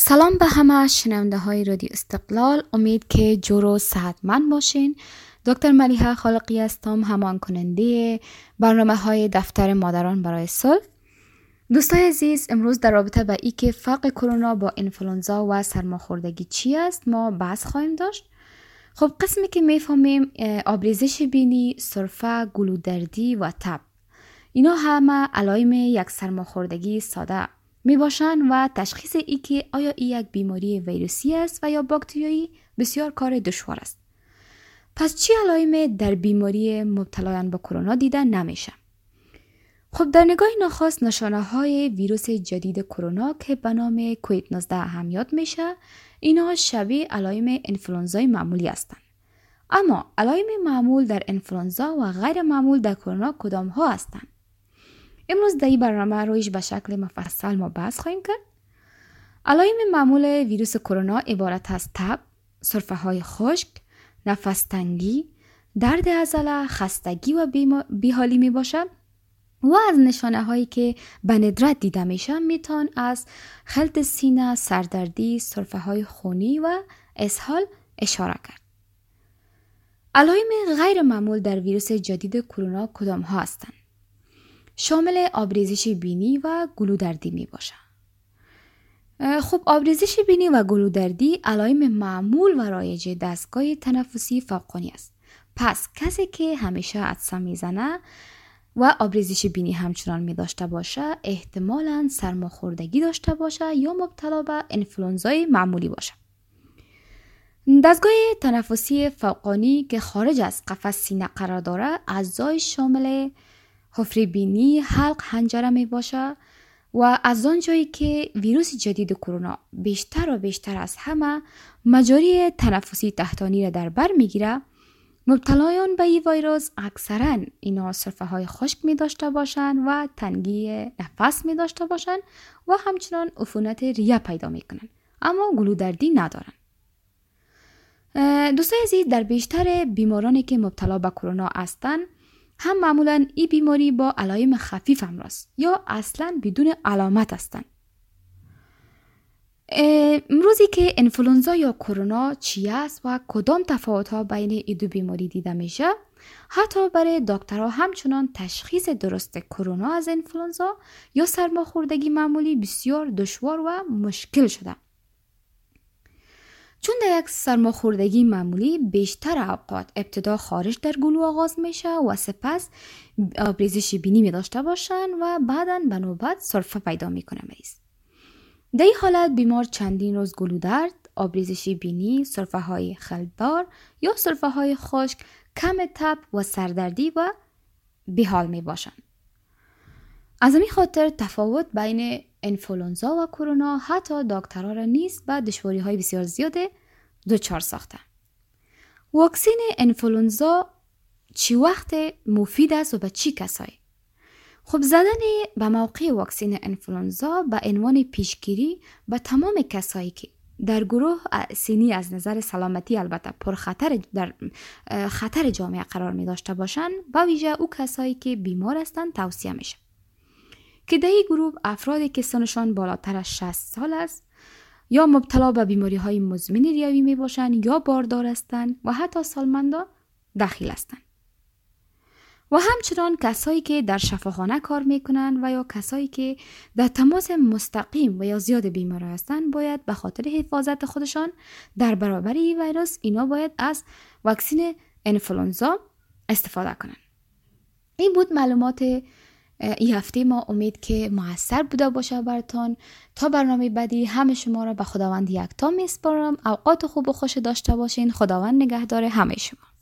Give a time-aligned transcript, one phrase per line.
[0.00, 2.62] سلام به همه شنونده های رادیو استقلال.
[2.72, 4.96] امید که جور و صحتمند باشین.
[5.46, 8.20] دکتر ملیحه خالقی هستم همان کننده
[8.58, 10.82] برنامه های دفتر مادران برای صلح.
[11.72, 16.76] دوستای عزیز امروز در رابطه با ای که فرق کرونا با انفلونزا و سرماخوردگی چی
[16.76, 18.24] است ما بحث خواهیم داشت.
[18.94, 20.32] خب قسمی که می‌فهمیم
[20.66, 23.80] آبریزش بینی سرفه گلودردی و تب.
[24.52, 27.48] اینا همه علائم یک سرماخوردگی ساده.
[27.84, 32.50] می باشند و تشخیص ای که آیا ای یک بیماری ویروسی است و یا باکتریایی
[32.78, 33.98] بسیار کار دشوار است.
[34.96, 38.72] پس چی علائم در بیماری مبتلایان به کرونا دیده نمیشه؟
[39.92, 45.10] خب در نگاه نخواست نشانه های ویروس جدید کرونا که به نام کویت 19 هم
[45.10, 45.76] یاد میشه
[46.20, 49.00] اینا شبیه علائم انفلانزای معمولی هستند.
[49.70, 54.28] اما علائم معمول در انفلانزا و غیر معمول در کرونا کدام ها هستند؟
[55.28, 58.40] امروز در این برنامه رویش به شکل مفصل ما بحث خواهیم کرد.
[59.46, 62.20] علائم معمول ویروس کرونا عبارت از تب
[62.60, 63.68] صرفه های خشک
[64.26, 65.28] نفس تنگی
[65.80, 67.46] درد عضله خستگی و
[67.90, 68.86] بیحالی می باشد
[69.62, 73.26] و از نشانه هایی که به ندرت دیده میشن میتون از
[73.64, 76.82] خلط سینه سردردی صرفه های خونی و
[77.16, 77.66] اسهال
[77.98, 78.60] اشاره کرد.
[80.14, 83.77] علائم غیر معمول در ویروس جدید کرونا کدام ها هستند؟
[84.80, 87.74] شامل آبریزش بینی و گلودردی می باشد.
[89.42, 95.14] خب آبریزش بینی و گلودردی علائم معمول و رایج دستگاه تنفسی فوقانی است.
[95.56, 97.98] پس کسی که همیشه عدسه می‌زنه
[98.76, 105.46] و آبریزش بینی همچنان می داشته باشه احتمالا سرماخوردگی داشته باشه یا مبتلا به انفلونزای
[105.46, 106.12] معمولی باشه.
[107.84, 113.28] دستگاه تنفسی فوقانی که خارج از قفس سینه قرار داره اعضای شامل
[113.92, 116.36] حفره بینی حلق هنجره می باشه
[116.94, 121.42] و از آن جایی که ویروس جدید کرونا بیشتر و بیشتر از همه
[121.84, 124.60] مجاری تنفسی تحتانی را در بر می‌گیره
[125.26, 131.46] مبتلایان به این ویروس اکثرا اینا صرفه های خشک می داشته باشند و تنگی نفس
[131.46, 132.20] می داشته باشند
[132.68, 134.88] و همچنان عفونت ریه پیدا می کنند
[135.22, 136.52] اما گلودردی ندارن.
[138.50, 142.00] دوستای عزیز در بیشتر بیمارانی که مبتلا به کرونا هستند
[142.58, 147.64] هم معمولا این بیماری با علائم خفیف هم راست یا اصلا بدون علامت هستند.
[149.72, 155.28] امروزی که انفلونزا یا کرونا چی است و کدام تفاوت ها بین این دو بیماری
[155.28, 155.88] دیده میشه
[156.48, 160.76] حتی برای دکترها همچنان تشخیص درست کرونا از انفلونزا
[161.14, 164.76] یا سرماخوردگی معمولی بسیار دشوار و مشکل شده
[166.80, 172.68] چون در یک سرماخوردگی معمولی بیشتر اوقات ابتدا خارج در گلو آغاز میشه و سپس
[173.38, 177.74] آبریزش بینی می داشته باشن و بعدا به نوبت سرفه پیدا می‌کنه مریض
[178.76, 183.66] در این حالت بیمار چندین روز گلو درد آبریزش بینی سرفه های خلدار
[184.02, 185.18] یا سرفه های خشک
[185.56, 187.32] کم تب و سردردی و
[188.08, 188.92] بیحال می باشن.
[190.40, 195.96] از این خاطر تفاوت بین انفلونزا و کرونا حتی دکترها را نیست و دشواری های
[195.96, 196.56] بسیار زیاد
[197.30, 197.98] دچار ساخته
[199.12, 200.70] واکسین انفلونزا
[201.34, 201.94] چی وقت
[202.26, 203.78] مفید است و به چی کسایی؟
[204.64, 205.20] خب زدن
[205.56, 210.28] به موقع واکسین انفلونزا به عنوان پیشگیری به تمام کسایی که
[210.66, 211.18] در گروه
[211.54, 214.34] سینی از نظر سلامتی البته پر خطر در
[215.08, 219.76] خطر جامعه قرار می داشته باشند با ویژه او کسایی که بیمار هستند توصیه میشه.
[220.88, 224.24] که این گروه افرادی که سنشان بالاتر از 60 سال است
[224.90, 229.86] یا مبتلا به بیماری های مزمن ریوی می باشند یا باردار هستند و حتی سالمندا
[230.38, 231.02] داخل هستند.
[232.50, 236.36] و همچنان کسایی که در شفاخانه کار می‌کنند و یا کسایی که
[236.76, 241.32] در تماس مستقیم و یا زیاد بیمار هستند باید به خاطر حفاظت خودشان
[241.78, 243.84] در برابر این ویروس اینا باید از
[244.24, 244.74] واکسین
[245.06, 245.78] انفلونزا
[246.28, 246.96] استفاده کنند.
[247.96, 249.02] این بود معلومات
[249.60, 252.76] این هفته ما امید که موثر بوده باشه برتان
[253.16, 256.36] تا برنامه بعدی همه شما را به خداوند یکتا میسپارم.
[256.46, 258.10] اوقات خوب و خوش داشته باشین.
[258.10, 259.77] خداوند نگهدار همه شما.